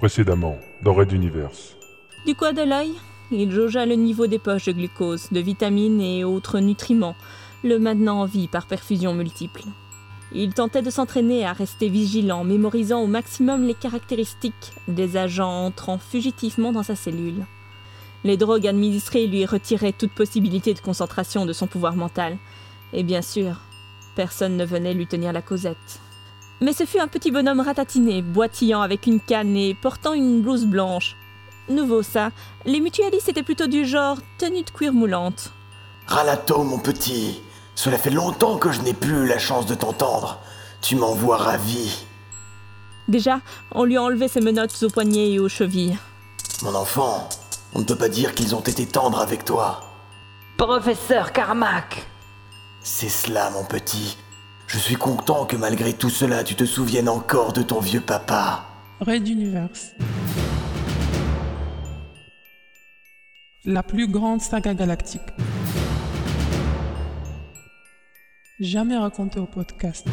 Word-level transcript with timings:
Précédemment, 0.00 0.56
dans 0.80 0.94
Red 0.94 1.12
Universe. 1.12 1.76
Du 2.24 2.34
coin 2.34 2.54
de 2.54 2.62
l'œil, 2.62 2.94
il 3.30 3.52
jaugea 3.52 3.84
le 3.84 3.96
niveau 3.96 4.26
des 4.26 4.38
poches 4.38 4.64
de 4.64 4.72
glucose, 4.72 5.28
de 5.30 5.40
vitamines 5.40 6.00
et 6.00 6.24
autres 6.24 6.58
nutriments, 6.58 7.14
le 7.62 7.78
maintenant 7.78 8.22
en 8.22 8.24
vie 8.24 8.48
par 8.48 8.66
perfusion 8.66 9.12
multiple. 9.12 9.60
Il 10.32 10.54
tentait 10.54 10.80
de 10.80 10.88
s'entraîner 10.88 11.44
à 11.44 11.52
rester 11.52 11.90
vigilant, 11.90 12.44
mémorisant 12.44 13.02
au 13.02 13.06
maximum 13.06 13.66
les 13.66 13.74
caractéristiques 13.74 14.72
des 14.88 15.18
agents 15.18 15.66
entrant 15.66 15.98
fugitivement 15.98 16.72
dans 16.72 16.82
sa 16.82 16.96
cellule. 16.96 17.44
Les 18.24 18.38
drogues 18.38 18.68
administrées 18.68 19.26
lui 19.26 19.44
retiraient 19.44 19.92
toute 19.92 20.12
possibilité 20.12 20.72
de 20.72 20.80
concentration 20.80 21.44
de 21.44 21.52
son 21.52 21.66
pouvoir 21.66 21.94
mental. 21.94 22.38
Et 22.94 23.02
bien 23.02 23.20
sûr, 23.20 23.60
personne 24.16 24.56
ne 24.56 24.64
venait 24.64 24.94
lui 24.94 25.06
tenir 25.06 25.34
la 25.34 25.42
causette. 25.42 26.00
Mais 26.60 26.72
ce 26.72 26.84
fut 26.84 27.00
un 27.00 27.08
petit 27.08 27.30
bonhomme 27.30 27.60
ratatiné, 27.60 28.20
boitillant 28.20 28.82
avec 28.82 29.06
une 29.06 29.20
canne 29.20 29.56
et 29.56 29.74
portant 29.74 30.12
une 30.12 30.42
blouse 30.42 30.66
blanche. 30.66 31.16
Nouveau 31.68 32.02
ça, 32.02 32.30
les 32.66 32.80
mutualistes 32.80 33.28
étaient 33.28 33.42
plutôt 33.42 33.66
du 33.66 33.86
genre 33.86 34.18
tenue 34.38 34.62
de 34.62 34.70
cuir 34.70 34.92
moulante. 34.92 35.52
Ralato, 36.06 36.62
mon 36.64 36.78
petit, 36.78 37.40
cela 37.74 37.96
fait 37.96 38.10
longtemps 38.10 38.58
que 38.58 38.72
je 38.72 38.82
n'ai 38.82 38.92
plus 38.92 39.26
la 39.26 39.38
chance 39.38 39.64
de 39.66 39.74
t'entendre. 39.74 40.38
Tu 40.82 40.96
m'envoies 40.96 41.36
ravi. 41.38 42.04
Déjà, 43.08 43.40
on 43.72 43.84
lui 43.84 43.96
a 43.96 44.02
enlevé 44.02 44.28
ses 44.28 44.40
menottes 44.40 44.82
aux 44.82 44.90
poignets 44.90 45.32
et 45.32 45.38
aux 45.38 45.48
chevilles. 45.48 45.96
Mon 46.62 46.74
enfant, 46.74 47.28
on 47.74 47.78
ne 47.78 47.84
peut 47.84 47.96
pas 47.96 48.08
dire 48.08 48.34
qu'ils 48.34 48.54
ont 48.54 48.60
été 48.60 48.86
tendres 48.86 49.20
avec 49.20 49.44
toi. 49.44 49.80
Professeur 50.58 51.32
Carmack 51.32 52.06
C'est 52.82 53.08
cela, 53.08 53.50
mon 53.50 53.64
petit. 53.64 54.18
Je 54.72 54.78
suis 54.78 54.94
content 54.94 55.46
que 55.46 55.56
malgré 55.56 55.92
tout 55.92 56.10
cela, 56.10 56.44
tu 56.44 56.54
te 56.54 56.64
souviennes 56.64 57.08
encore 57.08 57.52
de 57.52 57.60
ton 57.60 57.80
vieux 57.80 58.00
papa. 58.00 58.66
Red 59.00 59.26
Universe. 59.26 59.96
La 63.64 63.82
plus 63.82 64.06
grande 64.06 64.40
saga 64.40 64.72
galactique. 64.72 65.22
Jamais 68.60 68.96
racontée 68.96 69.40
au 69.40 69.46
podcast. 69.46 70.06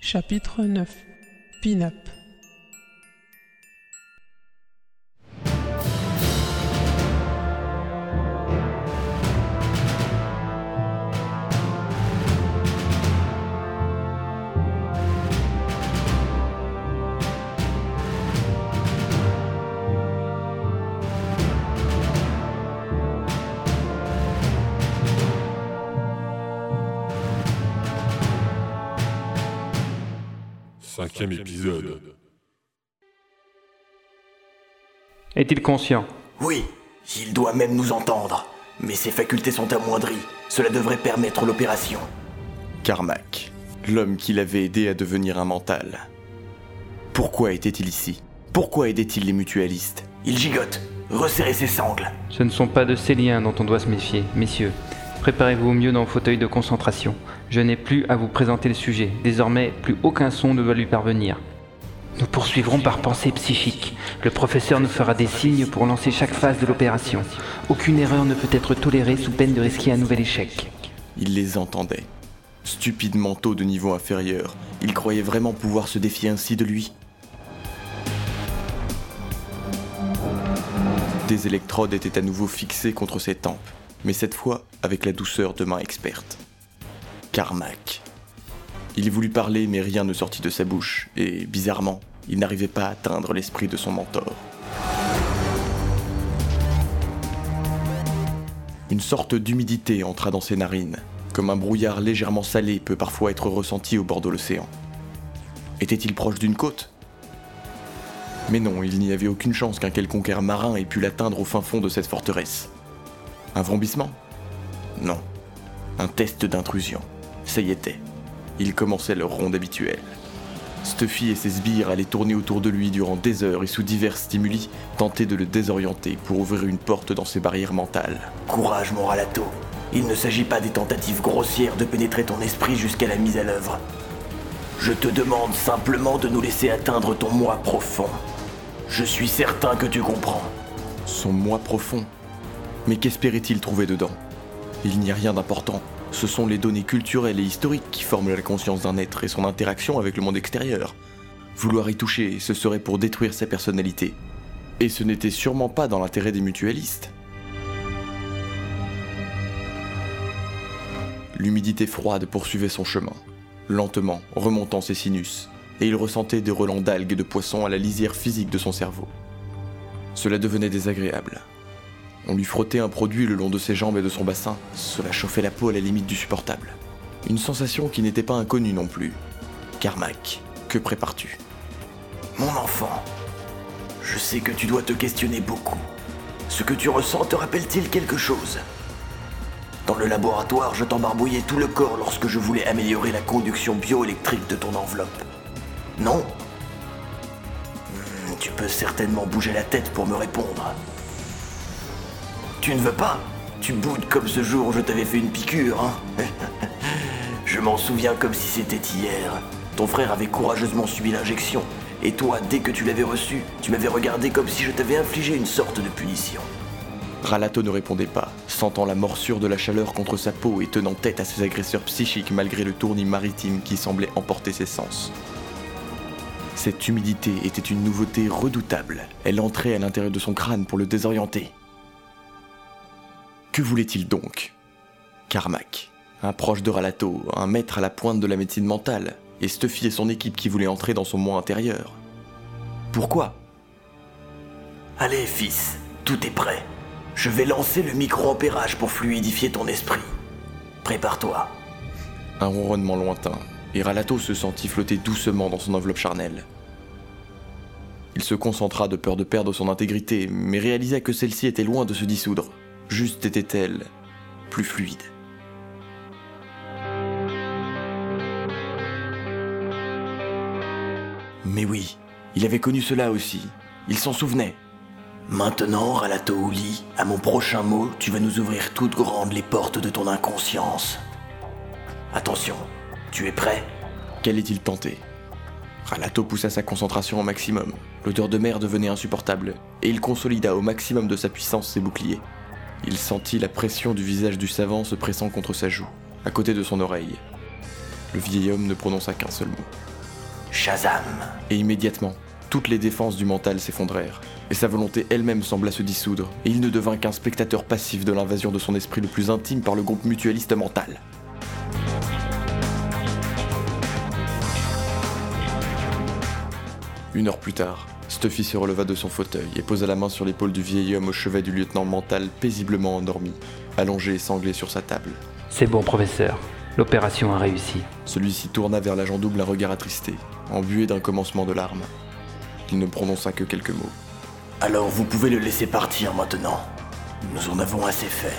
Chapitre 0.00 0.62
9. 0.62 0.88
Pin-up. 1.62 2.08
Cinquième 31.02 31.32
épisode. 31.32 32.00
Est-il 35.34 35.60
conscient? 35.60 36.04
Oui, 36.40 36.62
il 37.16 37.32
doit 37.32 37.54
même 37.54 37.74
nous 37.74 37.90
entendre. 37.90 38.46
Mais 38.78 38.94
ses 38.94 39.10
facultés 39.10 39.50
sont 39.50 39.72
amoindries. 39.72 40.14
Cela 40.48 40.68
devrait 40.68 40.96
permettre 40.96 41.44
l'opération. 41.44 41.98
Carmack, 42.84 43.50
l'homme 43.88 44.16
qui 44.16 44.32
l'avait 44.32 44.64
aidé 44.64 44.86
à 44.86 44.94
devenir 44.94 45.38
un 45.38 45.44
mental. 45.44 46.08
Pourquoi 47.14 47.52
était-il 47.52 47.88
ici? 47.88 48.22
Pourquoi 48.52 48.88
aidait-il 48.88 49.26
les 49.26 49.32
mutualistes? 49.32 50.04
Il 50.24 50.38
gigote. 50.38 50.80
Resserrez 51.10 51.54
ses 51.54 51.66
sangles. 51.66 52.12
Ce 52.30 52.44
ne 52.44 52.50
sont 52.50 52.68
pas 52.68 52.84
de 52.84 52.94
ces 52.94 53.16
liens 53.16 53.42
dont 53.42 53.54
on 53.58 53.64
doit 53.64 53.80
se 53.80 53.88
méfier, 53.88 54.22
messieurs. 54.36 54.70
Préparez-vous 55.22 55.68
au 55.68 55.72
mieux 55.72 55.92
dans 55.92 56.00
le 56.00 56.06
fauteuil 56.06 56.36
de 56.36 56.48
concentration. 56.48 57.14
Je 57.48 57.60
n'ai 57.60 57.76
plus 57.76 58.04
à 58.08 58.16
vous 58.16 58.26
présenter 58.26 58.68
le 58.68 58.74
sujet. 58.74 59.08
Désormais, 59.22 59.72
plus 59.82 59.94
aucun 60.02 60.32
son 60.32 60.52
ne 60.52 60.64
doit 60.64 60.74
lui 60.74 60.86
parvenir. 60.86 61.38
Nous 62.18 62.26
poursuivrons 62.26 62.80
par 62.80 62.98
pensée 62.98 63.30
psychique. 63.30 63.96
Le 64.24 64.30
professeur 64.30 64.80
nous 64.80 64.88
fera 64.88 65.14
des 65.14 65.28
signes 65.28 65.66
pour 65.66 65.86
lancer 65.86 66.10
chaque 66.10 66.34
phase 66.34 66.58
de 66.58 66.66
l'opération. 66.66 67.22
Aucune 67.68 68.00
erreur 68.00 68.24
ne 68.24 68.34
peut 68.34 68.48
être 68.50 68.74
tolérée 68.74 69.16
sous 69.16 69.30
peine 69.30 69.54
de 69.54 69.60
risquer 69.60 69.92
un 69.92 69.96
nouvel 69.96 70.18
échec. 70.18 70.72
Il 71.16 71.34
les 71.34 71.56
entendait. 71.56 72.02
Stupides 72.64 73.14
manteaux 73.14 73.54
de 73.54 73.62
niveau 73.62 73.92
inférieur. 73.92 74.56
Il 74.82 74.92
croyait 74.92 75.22
vraiment 75.22 75.52
pouvoir 75.52 75.86
se 75.86 76.00
défier 76.00 76.30
ainsi 76.30 76.56
de 76.56 76.64
lui 76.64 76.92
Des 81.28 81.46
électrodes 81.46 81.94
étaient 81.94 82.18
à 82.18 82.22
nouveau 82.22 82.48
fixées 82.48 82.92
contre 82.92 83.20
ses 83.20 83.36
tempes, 83.36 83.60
mais 84.04 84.12
cette 84.12 84.34
fois 84.34 84.64
avec 84.82 85.04
la 85.04 85.12
douceur 85.12 85.54
de 85.54 85.64
mains 85.64 85.78
expertes. 85.78 86.38
Carmack. 87.32 88.02
Il 88.96 89.10
voulut 89.10 89.30
parler, 89.30 89.66
mais 89.66 89.80
rien 89.80 90.04
ne 90.04 90.12
sortit 90.12 90.42
de 90.42 90.50
sa 90.50 90.64
bouche, 90.64 91.08
et 91.16 91.46
bizarrement, 91.46 92.00
il 92.28 92.38
n'arrivait 92.38 92.68
pas 92.68 92.86
à 92.86 92.90
atteindre 92.90 93.32
l'esprit 93.32 93.68
de 93.68 93.76
son 93.76 93.92
mentor. 93.92 94.34
Une 98.90 99.00
sorte 99.00 99.34
d'humidité 99.34 100.04
entra 100.04 100.30
dans 100.30 100.42
ses 100.42 100.56
narines, 100.56 100.98
comme 101.32 101.48
un 101.48 101.56
brouillard 101.56 102.00
légèrement 102.00 102.42
salé 102.42 102.78
peut 102.78 102.96
parfois 102.96 103.30
être 103.30 103.48
ressenti 103.48 103.96
au 103.96 104.04
bord 104.04 104.20
de 104.20 104.28
l'océan. 104.28 104.68
Était-il 105.80 106.14
proche 106.14 106.38
d'une 106.38 106.54
côte? 106.54 106.90
Mais 108.50 108.60
non, 108.60 108.82
il 108.82 108.98
n'y 108.98 109.12
avait 109.12 109.28
aucune 109.28 109.54
chance 109.54 109.78
qu'un 109.78 109.90
quelconque 109.90 110.28
marin 110.28 110.76
ait 110.76 110.84
pu 110.84 111.00
l'atteindre 111.00 111.40
au 111.40 111.44
fin 111.46 111.62
fond 111.62 111.80
de 111.80 111.88
cette 111.88 112.06
forteresse. 112.06 112.68
Un 113.54 113.62
vrombissement 113.62 114.10
Non. 115.00 115.18
Un 115.98 116.08
test 116.08 116.46
d'intrusion. 116.46 117.00
Ça 117.44 117.60
y 117.60 117.70
était. 117.70 117.98
Il 118.58 118.74
commençait 118.74 119.14
leur 119.14 119.30
ronde 119.30 119.54
habituelle. 119.54 120.02
Stuffy 120.84 121.30
et 121.30 121.34
ses 121.34 121.50
sbires 121.50 121.90
allaient 121.90 122.04
tourner 122.04 122.34
autour 122.34 122.60
de 122.60 122.70
lui 122.70 122.90
durant 122.90 123.16
des 123.16 123.44
heures 123.44 123.62
et 123.62 123.68
sous 123.68 123.82
divers 123.82 124.16
stimuli, 124.16 124.68
tenter 124.96 125.26
de 125.26 125.36
le 125.36 125.46
désorienter 125.46 126.18
pour 126.24 126.40
ouvrir 126.40 126.64
une 126.66 126.78
porte 126.78 127.12
dans 127.12 127.24
ses 127.24 127.40
barrières 127.40 127.72
mentales. 127.72 128.32
Courage, 128.48 128.92
mon 128.92 129.06
Ralato. 129.06 129.44
Il 129.92 130.06
ne 130.06 130.14
s'agit 130.14 130.44
pas 130.44 130.60
des 130.60 130.70
tentatives 130.70 131.20
grossières 131.20 131.76
de 131.76 131.84
pénétrer 131.84 132.24
ton 132.24 132.40
esprit 132.40 132.76
jusqu'à 132.76 133.06
la 133.06 133.16
mise 133.16 133.36
à 133.36 133.44
l'œuvre. 133.44 133.78
Je 134.80 134.92
te 134.92 135.08
demande 135.08 135.54
simplement 135.54 136.18
de 136.18 136.28
nous 136.28 136.40
laisser 136.40 136.70
atteindre 136.70 137.14
ton 137.14 137.30
moi 137.30 137.60
profond. 137.62 138.08
Je 138.88 139.04
suis 139.04 139.28
certain 139.28 139.76
que 139.76 139.86
tu 139.86 140.00
comprends. 140.00 140.42
Son 141.06 141.32
moi 141.32 141.58
profond 141.58 142.04
Mais 142.86 142.96
qu'espérait-il 142.96 143.60
trouver 143.60 143.86
dedans? 143.86 144.10
Il 144.84 144.98
n'y 144.98 145.12
a 145.12 145.14
rien 145.14 145.32
d'important. 145.32 145.80
Ce 146.10 146.26
sont 146.26 146.46
les 146.46 146.58
données 146.58 146.82
culturelles 146.82 147.40
et 147.40 147.44
historiques 147.44 147.90
qui 147.90 148.02
forment 148.02 148.34
la 148.34 148.42
conscience 148.42 148.82
d'un 148.82 148.96
être 148.96 149.24
et 149.24 149.28
son 149.28 149.44
interaction 149.44 149.98
avec 149.98 150.16
le 150.16 150.22
monde 150.22 150.36
extérieur. 150.36 150.94
Vouloir 151.56 151.88
y 151.88 151.94
toucher, 151.94 152.38
ce 152.40 152.54
serait 152.54 152.80
pour 152.80 152.98
détruire 152.98 153.34
sa 153.34 153.46
personnalité. 153.46 154.14
Et 154.80 154.88
ce 154.88 155.04
n'était 155.04 155.30
sûrement 155.30 155.68
pas 155.68 155.86
dans 155.86 156.00
l'intérêt 156.00 156.32
des 156.32 156.40
mutualistes. 156.40 157.10
L'humidité 161.36 161.86
froide 161.86 162.26
poursuivait 162.26 162.68
son 162.68 162.84
chemin, 162.84 163.14
lentement 163.68 164.22
remontant 164.34 164.80
ses 164.80 164.94
sinus, 164.94 165.48
et 165.80 165.86
il 165.86 165.96
ressentait 165.96 166.40
des 166.40 166.50
relents 166.50 166.80
d'algues 166.80 167.12
et 167.12 167.16
de 167.16 167.22
poissons 167.22 167.64
à 167.64 167.68
la 167.68 167.78
lisière 167.78 168.14
physique 168.14 168.50
de 168.50 168.58
son 168.58 168.72
cerveau. 168.72 169.08
Cela 170.14 170.38
devenait 170.38 170.70
désagréable. 170.70 171.40
On 172.28 172.34
lui 172.34 172.44
frottait 172.44 172.78
un 172.78 172.88
produit 172.88 173.26
le 173.26 173.34
long 173.34 173.50
de 173.50 173.58
ses 173.58 173.74
jambes 173.74 173.98
et 173.98 174.02
de 174.02 174.08
son 174.08 174.24
bassin, 174.24 174.56
cela 174.74 175.10
chauffait 175.10 175.42
la 175.42 175.50
peau 175.50 175.68
à 175.70 175.72
la 175.72 175.80
limite 175.80 176.06
du 176.06 176.14
supportable. 176.14 176.74
Une 177.28 177.38
sensation 177.38 177.88
qui 177.88 178.02
n'était 178.02 178.22
pas 178.22 178.34
inconnue 178.34 178.72
non 178.72 178.86
plus. 178.86 179.12
Carmack, 179.80 180.40
que 180.68 180.78
prépares-tu? 180.78 181.38
Mon 182.38 182.48
enfant, 182.48 183.02
je 184.02 184.18
sais 184.18 184.40
que 184.40 184.52
tu 184.52 184.66
dois 184.66 184.82
te 184.82 184.92
questionner 184.92 185.40
beaucoup. 185.40 185.78
Ce 186.48 186.62
que 186.62 186.74
tu 186.74 186.88
ressens 186.88 187.24
te 187.26 187.36
rappelle-t-il 187.36 187.88
quelque 187.88 188.16
chose? 188.16 188.58
Dans 189.86 189.96
le 189.96 190.06
laboratoire, 190.06 190.74
je 190.76 190.84
t'embarbouillais 190.84 191.42
tout 191.46 191.56
le 191.58 191.66
corps 191.66 191.96
lorsque 191.96 192.28
je 192.28 192.38
voulais 192.38 192.64
améliorer 192.66 193.10
la 193.10 193.20
conduction 193.20 193.74
bioélectrique 193.74 194.46
de 194.48 194.54
ton 194.54 194.72
enveloppe. 194.74 195.22
Non? 195.98 196.24
Hmm, 197.92 198.34
Tu 198.38 198.50
peux 198.52 198.68
certainement 198.68 199.26
bouger 199.26 199.52
la 199.52 199.64
tête 199.64 199.90
pour 199.92 200.06
me 200.06 200.14
répondre. 200.14 200.72
Tu 202.62 202.76
ne 202.76 202.80
veux 202.80 202.92
pas 202.92 203.18
Tu 203.60 203.72
boudes 203.72 204.08
comme 204.08 204.28
ce 204.28 204.40
jour 204.44 204.68
où 204.68 204.72
je 204.72 204.78
t'avais 204.78 205.04
fait 205.04 205.18
une 205.18 205.30
piqûre, 205.30 205.82
hein 205.82 206.22
Je 207.44 207.58
m'en 207.58 207.76
souviens 207.76 208.14
comme 208.14 208.32
si 208.32 208.46
c'était 208.46 208.76
hier. 208.76 209.42
Ton 209.74 209.88
frère 209.88 210.12
avait 210.12 210.28
courageusement 210.28 210.86
subi 210.86 211.10
l'injection. 211.10 211.62
Et 212.04 212.12
toi, 212.12 212.38
dès 212.50 212.60
que 212.60 212.70
tu 212.70 212.84
l'avais 212.84 213.02
reçue, 213.02 213.42
tu 213.62 213.72
m'avais 213.72 213.88
regardé 213.88 214.30
comme 214.30 214.46
si 214.46 214.62
je 214.62 214.70
t'avais 214.70 214.96
infligé 214.96 215.34
une 215.34 215.44
sorte 215.44 215.80
de 215.80 215.88
punition. 215.88 216.40
Ralato 217.24 217.64
ne 217.64 217.68
répondait 217.68 218.06
pas, 218.06 218.30
sentant 218.46 218.84
la 218.84 218.94
morsure 218.94 219.40
de 219.40 219.48
la 219.48 219.58
chaleur 219.58 219.92
contre 219.92 220.16
sa 220.16 220.30
peau 220.30 220.62
et 220.62 220.68
tenant 220.68 220.94
tête 220.94 221.18
à 221.18 221.24
ses 221.24 221.42
agresseurs 221.42 221.82
psychiques 221.82 222.30
malgré 222.30 222.62
le 222.62 222.72
tournis 222.72 223.04
maritime 223.04 223.60
qui 223.64 223.76
semblait 223.76 224.10
emporter 224.14 224.52
ses 224.52 224.66
sens. 224.66 225.10
Cette 226.54 226.86
humidité 226.86 227.32
était 227.42 227.60
une 227.60 227.82
nouveauté 227.82 228.28
redoutable. 228.28 229.08
Elle 229.24 229.40
entrait 229.40 229.74
à 229.74 229.80
l'intérieur 229.80 230.12
de 230.12 230.20
son 230.20 230.32
crâne 230.32 230.64
pour 230.64 230.78
le 230.78 230.86
désorienter. 230.86 231.50
Que 233.52 233.60
voulait-il 233.60 234.08
donc? 234.08 234.54
Carmack, 235.28 235.90
un 236.22 236.32
proche 236.32 236.62
de 236.62 236.70
Ralato, 236.70 237.22
un 237.36 237.46
maître 237.46 237.76
à 237.76 237.80
la 237.82 237.90
pointe 237.90 238.18
de 238.18 238.26
la 238.26 238.36
médecine 238.36 238.64
mentale, 238.64 239.16
et 239.42 239.48
Stuffy 239.48 239.86
et 239.86 239.90
son 239.90 240.08
équipe 240.08 240.36
qui 240.36 240.48
voulaient 240.48 240.66
entrer 240.66 240.94
dans 240.94 241.04
son 241.04 241.18
moi 241.18 241.38
intérieur. 241.38 241.92
Pourquoi? 242.92 243.34
Allez, 244.98 245.26
fils, 245.26 245.76
tout 246.06 246.26
est 246.26 246.30
prêt. 246.30 246.64
Je 247.14 247.28
vais 247.28 247.44
lancer 247.44 247.82
le 247.82 247.92
micro-ampérage 247.92 248.76
pour 248.76 248.90
fluidifier 248.90 249.50
ton 249.50 249.66
esprit. 249.66 250.00
Prépare-toi. 250.82 251.46
Un 252.40 252.46
ronronnement 252.46 252.96
lointain, 252.96 253.38
et 253.74 253.82
Ralato 253.82 254.18
se 254.18 254.32
sentit 254.32 254.68
flotter 254.68 254.96
doucement 254.96 255.50
dans 255.50 255.58
son 255.58 255.74
enveloppe 255.74 255.98
charnelle. 255.98 256.44
Il 258.16 258.22
se 258.22 258.34
concentra 258.34 258.88
de 258.88 258.96
peur 258.96 259.16
de 259.16 259.24
perdre 259.24 259.52
son 259.52 259.68
intégrité, 259.68 260.26
mais 260.30 260.58
réalisa 260.58 261.02
que 261.02 261.12
celle-ci 261.12 261.46
était 261.46 261.64
loin 261.64 261.84
de 261.84 261.92
se 261.92 262.06
dissoudre. 262.06 262.50
Juste 262.92 263.24
était-elle 263.24 263.86
plus 264.50 264.64
fluide. 264.64 265.00
Mais 271.46 271.64
oui, 271.64 271.96
il 272.36 272.44
avait 272.44 272.58
connu 272.58 272.82
cela 272.82 273.10
aussi. 273.10 273.48
Il 273.88 273.96
s'en 273.96 274.12
souvenait. 274.12 274.54
Maintenant, 275.30 275.94
Ralato 275.94 276.34
Ouli, 276.34 276.84
à 276.98 277.06
mon 277.06 277.16
prochain 277.16 277.62
mot, 277.62 277.90
tu 277.98 278.10
vas 278.10 278.20
nous 278.20 278.38
ouvrir 278.38 278.74
toutes 278.74 278.94
grandes 278.94 279.32
les 279.32 279.40
portes 279.40 279.78
de 279.78 279.88
ton 279.88 280.06
inconscience. 280.06 280.98
Attention, 282.12 282.56
tu 283.10 283.26
es 283.26 283.32
prêt? 283.32 283.64
Qu'allait-il 284.22 284.60
tenter 284.60 284.98
Ralato 285.86 286.24
poussa 286.24 286.50
sa 286.50 286.62
concentration 286.62 287.20
au 287.20 287.22
maximum. 287.22 287.72
L'odeur 288.04 288.28
de 288.28 288.36
mer 288.36 288.58
devenait 288.58 288.88
insupportable, 288.88 289.54
et 289.80 289.88
il 289.88 290.02
consolida 290.02 290.54
au 290.54 290.60
maximum 290.60 291.08
de 291.08 291.16
sa 291.16 291.30
puissance 291.30 291.72
ses 291.72 291.80
boucliers. 291.80 292.20
Il 292.84 292.98
sentit 292.98 293.38
la 293.38 293.48
pression 293.48 293.94
du 293.94 294.02
visage 294.02 294.38
du 294.38 294.48
savant 294.48 294.84
se 294.84 294.94
pressant 294.94 295.28
contre 295.28 295.52
sa 295.52 295.68
joue, 295.68 295.86
à 296.24 296.30
côté 296.30 296.52
de 296.52 296.62
son 296.62 296.80
oreille. 296.80 297.16
Le 298.12 298.20
vieil 298.20 298.50
homme 298.50 298.66
ne 298.66 298.74
prononça 298.74 299.14
qu'un 299.14 299.30
seul 299.30 299.48
mot. 299.48 299.54
Shazam 300.50 301.02
Et 301.50 301.56
immédiatement, 301.56 302.14
toutes 302.50 302.68
les 302.68 302.78
défenses 302.78 303.16
du 303.16 303.24
mental 303.24 303.60
s'effondrèrent, 303.60 304.20
et 304.50 304.54
sa 304.54 304.68
volonté 304.68 305.06
elle-même 305.10 305.42
sembla 305.42 305.70
se 305.70 305.82
dissoudre, 305.82 306.28
et 306.44 306.50
il 306.50 306.60
ne 306.60 306.68
devint 306.68 306.96
qu'un 306.96 307.12
spectateur 307.12 307.64
passif 307.64 308.04
de 308.04 308.12
l'invasion 308.12 308.50
de 308.50 308.58
son 308.58 308.74
esprit 308.74 309.00
le 309.00 309.08
plus 309.08 309.30
intime 309.30 309.62
par 309.62 309.74
le 309.74 309.82
groupe 309.82 310.04
mutualiste 310.04 310.52
mental. 310.52 311.00
Une 317.14 317.28
heure 317.28 317.38
plus 317.38 317.52
tard, 317.52 317.86
Stuffy 318.22 318.44
se 318.44 318.56
releva 318.56 318.84
de 318.84 318.94
son 318.94 319.08
fauteuil 319.08 319.48
et 319.56 319.62
posa 319.62 319.84
la 319.84 319.96
main 319.96 320.08
sur 320.08 320.24
l'épaule 320.24 320.52
du 320.52 320.62
vieil 320.62 320.94
homme 320.94 321.08
au 321.08 321.12
chevet 321.12 321.42
du 321.42 321.50
lieutenant 321.50 321.84
mental 321.84 322.28
paisiblement 322.28 322.96
endormi, 322.96 323.32
allongé 323.76 324.14
et 324.14 324.18
sanglé 324.20 324.52
sur 324.52 324.70
sa 324.70 324.80
table. 324.80 325.10
C'est 325.50 325.66
bon, 325.66 325.82
professeur. 325.82 326.38
L'opération 326.76 327.34
a 327.34 327.38
réussi. 327.38 327.80
Celui-ci 328.04 328.46
tourna 328.46 328.78
vers 328.78 328.94
l'agent 328.94 329.18
double 329.18 329.40
un 329.40 329.44
regard 329.44 329.72
attristé, 329.72 330.14
embué 330.52 330.86
d'un 330.86 331.00
commencement 331.00 331.44
de 331.44 331.52
larmes. 331.52 331.82
Il 332.70 332.78
ne 332.78 332.86
prononça 332.86 333.32
que 333.32 333.42
quelques 333.42 333.70
mots. 333.70 333.90
Alors 334.60 334.86
vous 334.86 335.02
pouvez 335.02 335.28
le 335.28 335.40
laisser 335.40 335.66
partir 335.66 336.14
maintenant. 336.14 336.60
Nous 337.34 337.50
en 337.50 337.58
avons 337.58 337.84
assez 337.84 338.06
fait. 338.06 338.38